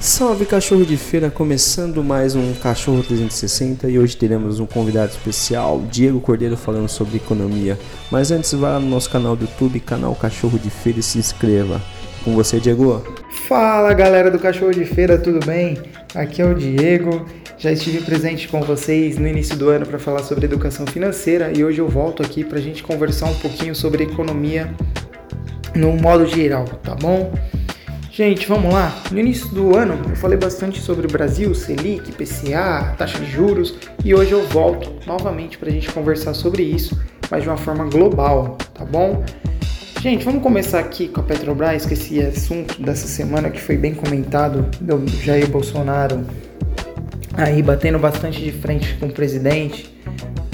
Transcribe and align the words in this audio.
Salve 0.00 0.46
cachorro 0.46 0.86
de 0.86 0.96
feira, 0.96 1.30
começando 1.30 2.02
mais 2.02 2.34
um 2.34 2.54
Cachorro 2.54 3.02
360 3.02 3.86
e 3.86 3.98
hoje 3.98 4.16
teremos 4.16 4.58
um 4.58 4.64
convidado 4.64 5.10
especial, 5.10 5.82
Diego 5.90 6.22
Cordeiro, 6.22 6.56
falando 6.56 6.88
sobre 6.88 7.18
economia. 7.18 7.78
Mas 8.10 8.30
antes, 8.30 8.50
vá 8.54 8.80
no 8.80 8.88
nosso 8.88 9.10
canal 9.10 9.36
do 9.36 9.44
YouTube, 9.44 9.78
canal 9.78 10.14
Cachorro 10.14 10.58
de 10.58 10.70
Feira 10.70 11.00
e 11.00 11.02
se 11.02 11.18
inscreva. 11.18 11.82
Com 12.24 12.34
você, 12.34 12.58
Diego. 12.58 13.04
Fala 13.46 13.92
galera 13.92 14.30
do 14.30 14.38
Cachorro 14.38 14.72
de 14.72 14.86
Feira, 14.86 15.18
tudo 15.18 15.44
bem? 15.44 15.76
Aqui 16.14 16.40
é 16.40 16.46
o 16.46 16.54
Diego. 16.54 17.26
Já 17.58 17.70
estive 17.70 18.00
presente 18.00 18.48
com 18.48 18.62
vocês 18.62 19.18
no 19.18 19.28
início 19.28 19.54
do 19.54 19.68
ano 19.68 19.84
para 19.84 19.98
falar 19.98 20.22
sobre 20.22 20.46
educação 20.46 20.86
financeira 20.86 21.52
e 21.54 21.62
hoje 21.62 21.78
eu 21.78 21.88
volto 21.88 22.22
aqui 22.22 22.42
para 22.42 22.58
a 22.58 22.62
gente 22.62 22.82
conversar 22.82 23.26
um 23.26 23.34
pouquinho 23.34 23.74
sobre 23.74 24.04
economia 24.04 24.74
no 25.74 25.92
modo 25.92 26.26
geral, 26.26 26.64
tá 26.64 26.94
bom? 26.94 27.30
Gente, 28.20 28.46
vamos 28.46 28.70
lá. 28.74 29.02
No 29.10 29.18
início 29.18 29.48
do 29.48 29.74
ano 29.74 29.98
eu 30.10 30.14
falei 30.14 30.36
bastante 30.36 30.78
sobre 30.78 31.06
o 31.06 31.10
Brasil, 31.10 31.54
Selic, 31.54 32.12
PCA, 32.12 32.94
taxa 32.98 33.18
de 33.18 33.24
juros 33.24 33.74
e 34.04 34.14
hoje 34.14 34.32
eu 34.32 34.46
volto 34.46 34.92
novamente 35.06 35.56
para 35.56 35.70
a 35.70 35.72
gente 35.72 35.90
conversar 35.90 36.34
sobre 36.34 36.62
isso, 36.62 37.00
mas 37.30 37.42
de 37.42 37.48
uma 37.48 37.56
forma 37.56 37.86
global, 37.86 38.58
tá 38.74 38.84
bom? 38.84 39.24
Gente, 40.02 40.22
vamos 40.22 40.42
começar 40.42 40.80
aqui 40.80 41.08
com 41.08 41.22
a 41.22 41.22
Petrobras, 41.22 41.86
que 41.86 41.94
esse 41.94 42.20
assunto 42.20 42.82
dessa 42.82 43.08
semana 43.08 43.48
que 43.48 43.58
foi 43.58 43.78
bem 43.78 43.94
comentado 43.94 44.68
do 44.82 45.08
Jair 45.24 45.48
Bolsonaro 45.48 46.22
aí 47.38 47.62
batendo 47.62 47.98
bastante 47.98 48.38
de 48.42 48.52
frente 48.52 48.98
com 49.00 49.06
o 49.06 49.10
presidente. 49.10 49.90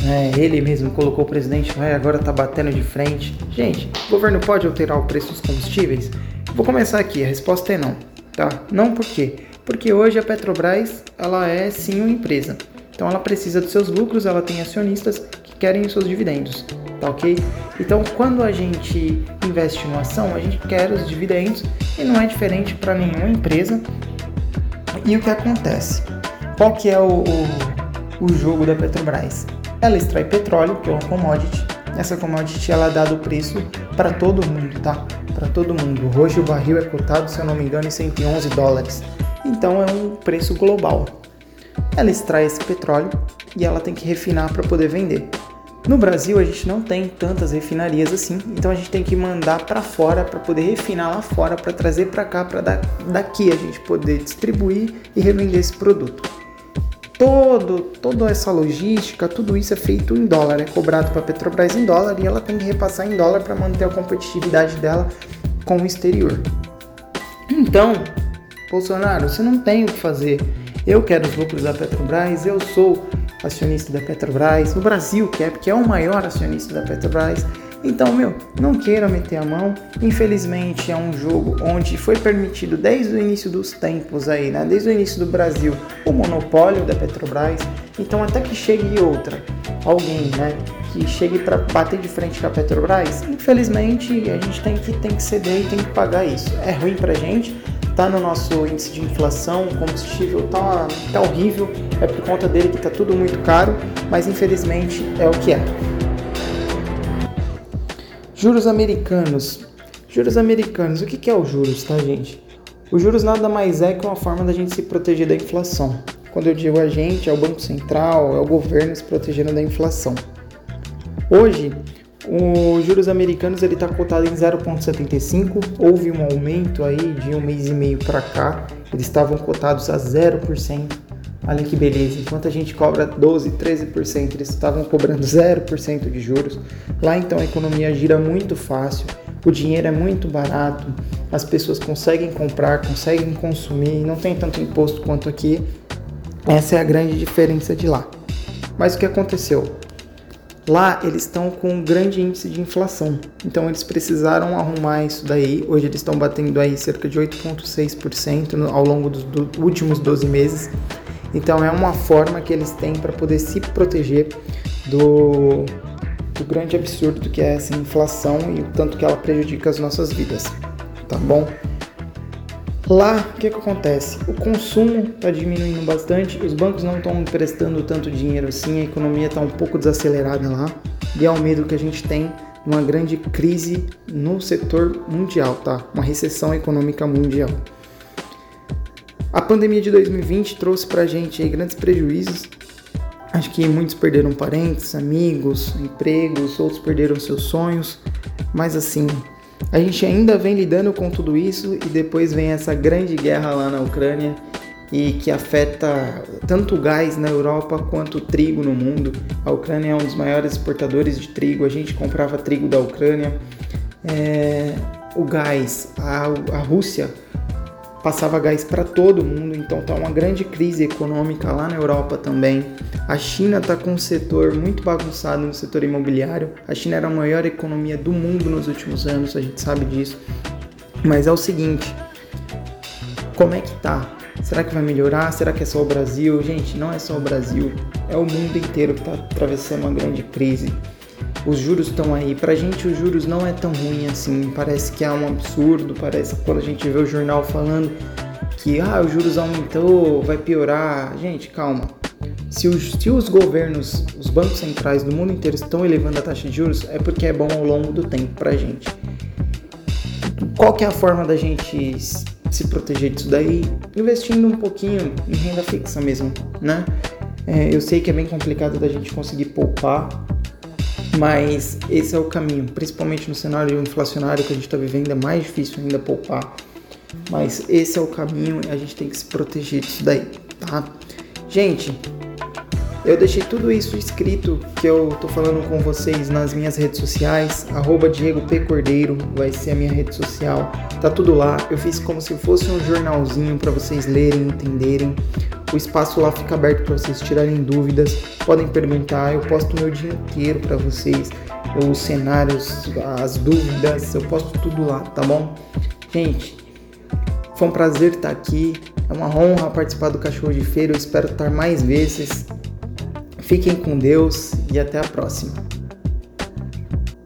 Né? 0.04 0.30
Ele 0.38 0.60
mesmo 0.60 0.92
colocou 0.92 1.24
o 1.24 1.26
presidente, 1.26 1.72
agora 1.80 2.20
tá 2.20 2.30
batendo 2.30 2.70
de 2.70 2.84
frente. 2.84 3.34
Gente, 3.50 3.90
o 4.06 4.10
governo 4.12 4.38
pode 4.38 4.68
alterar 4.68 5.00
o 5.00 5.02
preço 5.04 5.32
dos 5.32 5.40
combustíveis? 5.40 6.12
Vou 6.56 6.64
começar 6.64 6.98
aqui, 7.00 7.22
a 7.22 7.26
resposta 7.26 7.74
é 7.74 7.76
não, 7.76 7.94
tá? 8.32 8.48
Não 8.72 8.94
por 8.94 9.04
quê? 9.04 9.40
Porque 9.66 9.92
hoje 9.92 10.18
a 10.18 10.22
Petrobras, 10.22 11.04
ela 11.18 11.46
é 11.46 11.70
sim 11.70 12.00
uma 12.00 12.08
empresa. 12.08 12.56
Então 12.94 13.06
ela 13.06 13.18
precisa 13.18 13.60
dos 13.60 13.70
seus 13.70 13.88
lucros, 13.88 14.24
ela 14.24 14.40
tem 14.40 14.62
acionistas 14.62 15.18
que 15.18 15.54
querem 15.56 15.82
os 15.82 15.92
seus 15.92 16.08
dividendos, 16.08 16.64
tá 16.98 17.10
ok? 17.10 17.36
Então 17.78 18.02
quando 18.16 18.42
a 18.42 18.50
gente 18.52 19.22
investe 19.46 19.86
em 19.86 19.90
uma 19.90 20.00
ação, 20.00 20.34
a 20.34 20.40
gente 20.40 20.56
quer 20.66 20.90
os 20.90 21.06
dividendos 21.06 21.62
e 21.98 22.04
não 22.04 22.18
é 22.18 22.26
diferente 22.26 22.74
para 22.74 22.94
nenhuma 22.94 23.28
empresa. 23.28 23.78
E 25.04 25.14
o 25.14 25.20
que 25.20 25.28
acontece? 25.28 26.02
Qual 26.56 26.72
que 26.72 26.88
é 26.88 26.98
o, 26.98 27.22
o, 27.22 28.24
o 28.24 28.32
jogo 28.32 28.64
da 28.64 28.74
Petrobras? 28.74 29.46
Ela 29.82 29.98
extrai 29.98 30.24
petróleo, 30.24 30.76
que 30.76 30.88
é 30.88 30.94
uma 30.94 31.02
commodity. 31.02 31.66
Essa 31.98 32.16
commodity 32.16 32.72
ela 32.72 32.86
é 32.86 32.90
dada 32.92 33.12
o 33.12 33.18
preço 33.18 33.62
para 33.94 34.10
todo 34.10 34.46
mundo, 34.46 34.80
tá? 34.80 35.06
Para 35.36 35.48
todo 35.48 35.74
mundo. 35.74 36.10
Hoje 36.18 36.40
o 36.40 36.42
barril 36.42 36.78
é 36.78 36.82
cotado, 36.82 37.30
se 37.30 37.38
eu 37.38 37.44
não 37.44 37.54
me 37.54 37.64
engano, 37.64 37.86
em 37.86 37.90
111 37.90 38.48
dólares. 38.48 39.02
Então 39.44 39.82
é 39.82 39.92
um 39.92 40.16
preço 40.16 40.54
global. 40.54 41.04
Ela 41.94 42.10
extrai 42.10 42.46
esse 42.46 42.58
petróleo 42.64 43.10
e 43.54 43.64
ela 43.64 43.78
tem 43.78 43.94
que 43.94 44.06
refinar 44.06 44.50
para 44.50 44.62
poder 44.62 44.88
vender. 44.88 45.28
No 45.86 45.98
Brasil 45.98 46.38
a 46.38 46.44
gente 46.44 46.66
não 46.66 46.80
tem 46.80 47.06
tantas 47.06 47.52
refinarias 47.52 48.12
assim, 48.12 48.38
então 48.48 48.70
a 48.70 48.74
gente 48.74 48.90
tem 48.90 49.04
que 49.04 49.14
mandar 49.14 49.64
para 49.64 49.80
fora 49.82 50.24
para 50.24 50.40
poder 50.40 50.62
refinar 50.62 51.14
lá 51.14 51.22
fora 51.22 51.54
para 51.54 51.72
trazer 51.72 52.06
para 52.06 52.24
cá 52.24 52.44
para 52.44 52.60
daqui 53.06 53.52
a 53.52 53.54
gente 53.54 53.78
poder 53.80 54.18
distribuir 54.18 54.94
e 55.14 55.20
revender 55.20 55.60
esse 55.60 55.74
produto 55.74 56.35
todo, 57.18 57.80
toda 58.00 58.30
essa 58.30 58.50
logística, 58.50 59.28
tudo 59.28 59.56
isso 59.56 59.72
é 59.72 59.76
feito 59.76 60.14
em 60.14 60.26
dólar, 60.26 60.60
é 60.60 60.64
cobrado 60.64 61.10
para 61.10 61.20
a 61.20 61.24
Petrobras 61.24 61.74
em 61.74 61.84
dólar 61.84 62.16
e 62.20 62.26
ela 62.26 62.40
tem 62.40 62.58
que 62.58 62.64
repassar 62.64 63.10
em 63.10 63.16
dólar 63.16 63.42
para 63.42 63.54
manter 63.54 63.84
a 63.84 63.88
competitividade 63.88 64.76
dela 64.76 65.08
com 65.64 65.78
o 65.78 65.86
exterior. 65.86 66.40
Então, 67.50 67.92
Bolsonaro, 68.70 69.28
você 69.28 69.42
não 69.42 69.58
tem 69.58 69.84
o 69.84 69.86
que 69.86 69.98
fazer. 69.98 70.40
Eu 70.86 71.02
quero 71.02 71.28
os 71.28 71.36
lucros 71.36 71.62
da 71.62 71.72
Petrobras, 71.72 72.46
eu 72.46 72.60
sou 72.60 73.06
acionista 73.42 73.92
da 73.92 74.00
Petrobras, 74.00 74.74
o 74.76 74.80
Brasil 74.80 75.28
quer, 75.28 75.50
porque 75.50 75.70
é 75.70 75.74
o 75.74 75.86
maior 75.86 76.24
acionista 76.24 76.74
da 76.74 76.82
Petrobras. 76.82 77.44
Então, 77.84 78.12
meu, 78.12 78.34
não 78.60 78.74
queira 78.74 79.08
meter 79.08 79.36
a 79.36 79.44
mão. 79.44 79.74
Infelizmente, 80.00 80.90
é 80.90 80.96
um 80.96 81.12
jogo 81.12 81.56
onde 81.62 81.96
foi 81.96 82.16
permitido 82.16 82.76
desde 82.76 83.14
o 83.14 83.18
início 83.18 83.50
dos 83.50 83.72
tempos 83.72 84.28
aí, 84.28 84.50
né? 84.50 84.64
Desde 84.64 84.88
o 84.88 84.92
início 84.92 85.18
do 85.18 85.26
Brasil, 85.26 85.74
o 86.04 86.12
monopólio 86.12 86.84
da 86.84 86.94
Petrobras. 86.94 87.60
Então, 87.98 88.22
até 88.22 88.40
que 88.40 88.54
chegue 88.54 88.98
outra, 89.00 89.42
alguém, 89.84 90.30
né? 90.36 90.56
Que 90.92 91.06
chegue 91.06 91.38
para 91.38 91.58
bater 91.58 91.98
de 91.98 92.08
frente 92.08 92.40
com 92.40 92.46
a 92.46 92.50
Petrobras, 92.50 93.22
infelizmente 93.28 94.30
a 94.30 94.38
gente 94.38 94.62
tem 94.62 94.76
que, 94.76 94.92
tem 94.94 95.10
que 95.10 95.22
ceder 95.22 95.60
e 95.60 95.64
tem 95.64 95.78
que 95.78 95.90
pagar 95.90 96.24
isso. 96.24 96.50
É 96.64 96.72
ruim 96.72 96.94
pra 96.94 97.12
gente, 97.14 97.54
tá 97.94 98.08
no 98.08 98.20
nosso 98.20 98.66
índice 98.66 98.92
de 98.92 99.02
inflação, 99.02 99.64
o 99.64 99.76
combustível 99.76 100.42
tá, 100.48 100.88
tá 101.12 101.20
horrível, 101.20 101.70
é 102.00 102.06
por 102.06 102.24
conta 102.24 102.48
dele 102.48 102.68
que 102.68 102.78
tá 102.78 102.90
tudo 102.90 103.14
muito 103.14 103.38
caro, 103.40 103.74
mas 104.10 104.26
infelizmente 104.26 105.04
é 105.18 105.26
o 105.26 105.32
que 105.32 105.52
é. 105.52 105.60
Juros 108.38 108.66
americanos. 108.66 109.60
Juros 110.10 110.36
americanos. 110.36 111.00
O 111.00 111.06
que 111.06 111.30
é 111.30 111.34
os 111.34 111.48
juros, 111.48 111.82
tá, 111.84 111.96
gente? 111.96 112.44
Os 112.92 113.00
juros 113.00 113.22
nada 113.22 113.48
mais 113.48 113.80
é 113.80 113.94
que 113.94 114.06
uma 114.06 114.14
forma 114.14 114.44
da 114.44 114.52
gente 114.52 114.74
se 114.74 114.82
proteger 114.82 115.26
da 115.26 115.34
inflação. 115.34 115.98
Quando 116.32 116.48
eu 116.48 116.54
digo 116.54 116.78
a 116.78 116.86
gente, 116.86 117.30
é 117.30 117.32
o 117.32 117.36
Banco 117.38 117.58
Central, 117.58 118.36
é 118.36 118.38
o 118.38 118.44
governo 118.44 118.94
se 118.94 119.02
protegendo 119.04 119.54
da 119.54 119.62
inflação. 119.62 120.14
Hoje, 121.30 121.72
os 122.28 122.84
juros 122.84 123.08
americanos 123.08 123.62
ele 123.62 123.72
está 123.72 123.88
cotado 123.88 124.26
em 124.26 124.34
0,75. 124.34 125.64
Houve 125.78 126.12
um 126.12 126.22
aumento 126.22 126.84
aí 126.84 127.14
de 127.14 127.34
um 127.34 127.40
mês 127.40 127.68
e 127.68 127.72
meio 127.72 127.96
para 127.96 128.20
cá. 128.20 128.66
Eles 128.92 129.06
estavam 129.06 129.38
cotados 129.38 129.88
a 129.88 129.96
0%. 129.96 131.05
Olha 131.48 131.62
que 131.62 131.76
beleza, 131.76 132.18
enquanto 132.18 132.48
a 132.48 132.50
gente 132.50 132.74
cobra 132.74 133.06
12, 133.06 133.52
13%, 133.52 134.34
eles 134.34 134.48
estavam 134.48 134.82
cobrando 134.82 135.22
0% 135.22 136.10
de 136.10 136.20
juros. 136.20 136.58
Lá 137.00 137.16
então 137.16 137.38
a 137.38 137.44
economia 137.44 137.94
gira 137.94 138.18
muito 138.18 138.56
fácil, 138.56 139.06
o 139.44 139.50
dinheiro 139.52 139.86
é 139.86 139.92
muito 139.92 140.26
barato, 140.26 140.84
as 141.30 141.44
pessoas 141.44 141.78
conseguem 141.78 142.32
comprar, 142.32 142.82
conseguem 142.82 143.32
consumir, 143.34 144.04
não 144.04 144.16
tem 144.16 144.34
tanto 144.34 144.60
imposto 144.60 145.02
quanto 145.02 145.28
aqui. 145.28 145.62
Essa 146.48 146.76
é 146.76 146.80
a 146.80 146.84
grande 146.84 147.16
diferença 147.16 147.76
de 147.76 147.86
lá. 147.86 148.08
Mas 148.76 148.96
o 148.96 148.98
que 148.98 149.06
aconteceu? 149.06 149.76
Lá 150.68 150.98
eles 151.04 151.22
estão 151.22 151.48
com 151.48 151.68
um 151.68 151.84
grande 151.84 152.20
índice 152.20 152.48
de 152.48 152.60
inflação, 152.60 153.20
então 153.44 153.66
eles 153.68 153.84
precisaram 153.84 154.58
arrumar 154.58 155.04
isso 155.04 155.24
daí. 155.24 155.64
Hoje 155.68 155.86
eles 155.86 156.00
estão 156.00 156.16
batendo 156.16 156.58
aí 156.58 156.76
cerca 156.76 157.08
de 157.08 157.20
8,6% 157.20 158.68
ao 158.68 158.84
longo 158.84 159.08
dos 159.08 159.22
do 159.22 159.48
últimos 159.62 160.00
12 160.00 160.26
meses. 160.26 160.68
Então 161.36 161.62
é 161.62 161.70
uma 161.70 161.92
forma 161.92 162.40
que 162.40 162.50
eles 162.50 162.70
têm 162.72 162.94
para 162.94 163.12
poder 163.12 163.38
se 163.38 163.60
proteger 163.60 164.28
do, 164.86 165.66
do 166.32 166.44
grande 166.48 166.76
absurdo 166.76 167.28
que 167.28 167.42
é 167.42 167.56
essa 167.56 167.76
inflação 167.76 168.38
e 168.56 168.60
o 168.60 168.64
tanto 168.72 168.96
que 168.96 169.04
ela 169.04 169.18
prejudica 169.18 169.68
as 169.68 169.78
nossas 169.78 170.10
vidas, 170.10 170.44
tá 171.06 171.18
bom? 171.18 171.46
Lá, 172.88 173.16
o 173.34 173.38
que, 173.38 173.50
que 173.50 173.56
acontece? 173.56 174.18
O 174.26 174.32
consumo 174.32 175.10
está 175.10 175.30
diminuindo 175.30 175.84
bastante, 175.84 176.38
os 176.38 176.54
bancos 176.54 176.82
não 176.82 176.96
estão 176.96 177.20
emprestando 177.20 177.82
tanto 177.82 178.10
dinheiro 178.10 178.48
assim, 178.48 178.80
a 178.80 178.84
economia 178.84 179.26
está 179.26 179.40
um 179.40 179.50
pouco 179.50 179.76
desacelerada 179.76 180.48
lá, 180.48 180.66
e 181.20 181.26
é 181.26 181.30
o 181.30 181.38
medo 181.38 181.64
que 181.64 181.74
a 181.74 181.78
gente 181.78 182.02
tem 182.02 182.32
uma 182.64 182.80
grande 182.80 183.18
crise 183.18 183.84
no 184.10 184.40
setor 184.40 185.04
mundial, 185.06 185.56
tá? 185.56 185.84
Uma 185.92 186.02
recessão 186.02 186.54
econômica 186.54 187.06
mundial. 187.06 187.50
A 189.36 189.42
pandemia 189.42 189.82
de 189.82 189.90
2020 189.90 190.56
trouxe 190.56 190.86
pra 190.86 191.04
gente 191.04 191.42
aí 191.42 191.50
grandes 191.50 191.74
prejuízos. 191.74 192.48
Acho 193.34 193.50
que 193.50 193.68
muitos 193.68 193.94
perderam 193.94 194.32
parentes, 194.32 194.94
amigos, 194.94 195.74
empregos, 195.78 196.58
outros 196.58 196.80
perderam 196.80 197.20
seus 197.20 197.42
sonhos. 197.42 197.98
Mas 198.54 198.74
assim, 198.74 199.06
a 199.70 199.78
gente 199.78 200.06
ainda 200.06 200.38
vem 200.38 200.54
lidando 200.54 200.90
com 200.90 201.10
tudo 201.10 201.36
isso 201.36 201.74
e 201.74 201.88
depois 201.90 202.32
vem 202.32 202.46
essa 202.46 202.72
grande 202.74 203.14
guerra 203.14 203.50
lá 203.50 203.68
na 203.68 203.78
Ucrânia 203.82 204.34
e 204.90 205.12
que 205.12 205.30
afeta 205.30 206.24
tanto 206.46 206.74
o 206.74 206.80
gás 206.80 207.18
na 207.18 207.28
Europa 207.28 207.78
quanto 207.78 208.16
o 208.16 208.20
trigo 208.22 208.62
no 208.62 208.72
mundo. 208.72 209.12
A 209.44 209.52
Ucrânia 209.52 209.90
é 209.90 209.94
um 209.94 209.98
dos 209.98 210.14
maiores 210.14 210.52
exportadores 210.52 211.20
de 211.20 211.28
trigo, 211.28 211.66
a 211.66 211.68
gente 211.68 211.92
comprava 211.92 212.38
trigo 212.38 212.68
da 212.68 212.78
Ucrânia. 212.78 213.38
É, 214.02 214.74
o 215.14 215.24
gás, 215.24 215.92
a, 215.98 216.24
a 216.54 216.58
Rússia 216.60 217.10
passava 218.06 218.38
gás 218.38 218.62
para 218.62 218.84
todo 218.84 219.24
mundo, 219.24 219.56
então 219.56 219.80
tá 219.80 219.92
uma 219.92 220.12
grande 220.12 220.44
crise 220.44 220.84
econômica 220.84 221.50
lá 221.50 221.66
na 221.66 221.74
Europa 221.74 222.16
também. 222.16 222.64
A 223.08 223.18
China 223.18 223.60
tá 223.60 223.74
com 223.74 223.94
um 223.94 223.98
setor 223.98 224.54
muito 224.54 224.80
bagunçado 224.80 225.44
no 225.44 225.52
setor 225.52 225.82
imobiliário. 225.82 226.52
A 226.68 226.72
China 226.72 226.94
era 226.94 227.08
a 227.08 227.10
maior 227.10 227.44
economia 227.44 227.98
do 227.98 228.12
mundo 228.12 228.48
nos 228.48 228.68
últimos 228.68 229.08
anos, 229.08 229.34
a 229.34 229.40
gente 229.40 229.60
sabe 229.60 229.84
disso. 229.86 230.20
Mas 231.04 231.26
é 231.26 231.32
o 231.32 231.36
seguinte, 231.36 231.92
como 233.34 233.54
é 233.54 233.60
que 233.60 233.74
tá? 233.80 234.08
Será 234.40 234.62
que 234.62 234.72
vai 234.72 234.84
melhorar? 234.84 235.32
Será 235.32 235.52
que 235.52 235.64
é 235.64 235.66
só 235.66 235.82
o 235.82 235.84
Brasil? 235.84 236.40
Gente, 236.44 236.78
não 236.78 236.92
é 236.92 237.00
só 237.00 237.16
o 237.16 237.20
Brasil, 237.20 237.72
é 238.08 238.16
o 238.16 238.24
mundo 238.24 238.56
inteiro 238.56 238.94
que 238.94 239.00
está 239.00 239.14
atravessando 239.14 239.80
uma 239.80 239.92
grande 239.92 240.22
crise 240.22 240.72
os 241.46 241.58
juros 241.58 241.88
estão 241.88 242.14
aí. 242.14 242.34
Pra 242.34 242.54
gente 242.54 242.86
os 242.88 242.98
juros 242.98 243.26
não 243.26 243.46
é 243.46 243.52
tão 243.52 243.72
ruim 243.72 244.06
assim, 244.06 244.50
parece 244.54 244.92
que 244.92 245.04
é 245.04 245.10
um 245.10 245.28
absurdo, 245.28 245.94
parece 245.94 246.34
que 246.34 246.42
quando 246.42 246.58
a 246.58 246.62
gente 246.62 246.88
vê 246.88 246.98
o 246.98 247.06
jornal 247.06 247.44
falando 247.44 247.90
que 248.58 248.80
ah, 248.80 249.00
os 249.00 249.12
juros 249.12 249.38
aumentou, 249.38 250.22
vai 250.22 250.36
piorar. 250.36 251.16
Gente, 251.18 251.48
calma. 251.48 251.88
Se 252.50 252.68
os, 252.68 252.92
se 252.92 253.10
os 253.10 253.28
governos, 253.28 254.04
os 254.18 254.28
bancos 254.28 254.58
centrais 254.58 255.02
do 255.02 255.14
mundo 255.14 255.32
inteiro 255.32 255.54
estão 255.54 255.84
elevando 255.84 256.18
a 256.18 256.22
taxa 256.22 256.48
de 256.48 256.56
juros, 256.56 256.86
é 256.88 256.98
porque 256.98 257.26
é 257.26 257.32
bom 257.32 257.48
ao 257.52 257.64
longo 257.64 257.92
do 257.92 258.04
tempo 258.04 258.34
pra 258.34 258.56
gente. 258.56 258.88
Qual 260.56 260.72
que 260.72 260.84
é 260.84 260.86
a 260.86 260.90
forma 260.90 261.24
da 261.24 261.36
gente 261.36 261.96
se 261.98 262.66
proteger 262.68 263.10
disso 263.10 263.28
daí? 263.28 263.62
Investindo 263.94 264.46
um 264.48 264.56
pouquinho 264.56 265.12
em 265.28 265.36
renda 265.36 265.62
fixa 265.62 266.00
mesmo, 266.00 266.32
né? 266.60 266.84
É, 267.46 267.72
eu 267.72 267.80
sei 267.80 268.00
que 268.00 268.10
é 268.10 268.12
bem 268.12 268.26
complicado 268.26 268.78
da 268.78 268.88
gente 268.88 269.12
conseguir 269.12 269.46
poupar, 269.46 270.08
mas 271.18 271.78
esse 271.90 272.14
é 272.14 272.18
o 272.18 272.24
caminho, 272.24 272.64
principalmente 272.64 273.28
no 273.28 273.34
cenário 273.34 273.80
inflacionário 273.80 274.44
que 274.44 274.52
a 274.52 274.56
gente 274.56 274.66
está 274.66 274.76
vivendo, 274.76 275.10
é 275.10 275.14
mais 275.14 275.42
difícil 275.44 275.78
ainda 275.78 275.98
poupar. 275.98 276.56
Mas 277.30 277.64
esse 277.68 277.98
é 277.98 278.00
o 278.00 278.06
caminho 278.06 278.60
e 278.66 278.70
a 278.70 278.76
gente 278.76 278.94
tem 278.94 279.08
que 279.08 279.16
se 279.16 279.24
proteger 279.24 279.80
disso 279.80 280.04
daí, 280.04 280.26
tá? 280.60 280.84
Gente, 281.48 281.98
eu 283.06 283.16
deixei 283.16 283.42
tudo 283.44 283.70
isso 283.70 283.96
escrito 283.96 284.58
que 284.80 284.88
eu 284.88 285.10
tô 285.20 285.28
falando 285.28 285.66
com 285.68 285.78
vocês 285.78 286.28
nas 286.28 286.52
minhas 286.52 286.74
redes 286.76 286.98
sociais, 286.98 287.64
arroba 287.70 288.08
Diego 288.08 288.40
P. 288.42 288.58
Cordeiro, 288.60 289.16
vai 289.36 289.52
ser 289.52 289.70
a 289.70 289.74
minha 289.76 289.92
rede 289.92 290.12
social, 290.12 290.72
tá 291.00 291.08
tudo 291.08 291.32
lá. 291.32 291.56
Eu 291.70 291.78
fiz 291.78 292.00
como 292.00 292.20
se 292.20 292.34
fosse 292.34 292.68
um 292.68 292.80
jornalzinho 292.84 293.56
para 293.58 293.70
vocês 293.70 294.06
lerem, 294.06 294.48
entenderem. 294.48 295.14
O 295.72 295.76
espaço 295.76 296.20
lá 296.20 296.30
fica 296.32 296.54
aberto 296.54 296.84
para 296.84 296.96
vocês 296.96 297.20
tirarem 297.20 297.62
dúvidas, 297.62 298.14
podem 298.44 298.68
perguntar, 298.68 299.34
eu 299.34 299.40
posto 299.40 299.74
meu 299.80 299.90
dia 299.90 300.12
inteiro 300.12 300.60
para 300.60 300.76
vocês, 300.76 301.30
os 301.90 301.98
cenários, 301.98 302.90
as 303.20 303.36
dúvidas, 303.36 304.14
eu 304.14 304.22
posto 304.22 304.58
tudo 304.60 304.86
lá, 304.86 305.00
tá 305.00 305.22
bom? 305.22 305.54
Gente, 306.12 306.56
foi 307.56 307.68
um 307.68 307.70
prazer 307.70 308.12
estar 308.12 308.30
aqui. 308.30 308.74
É 309.08 309.12
uma 309.12 309.28
honra 309.28 309.70
participar 309.70 310.10
do 310.10 310.18
Cachorro 310.18 310.52
de 310.52 310.64
Feira. 310.64 310.92
Eu 310.92 310.96
espero 310.96 311.26
estar 311.26 311.50
mais 311.50 311.82
vezes. 311.82 312.46
Fiquem 313.38 313.76
com 313.76 313.98
Deus 313.98 314.52
e 314.72 314.78
até 314.78 314.98
a 314.98 315.04
próxima. 315.04 315.54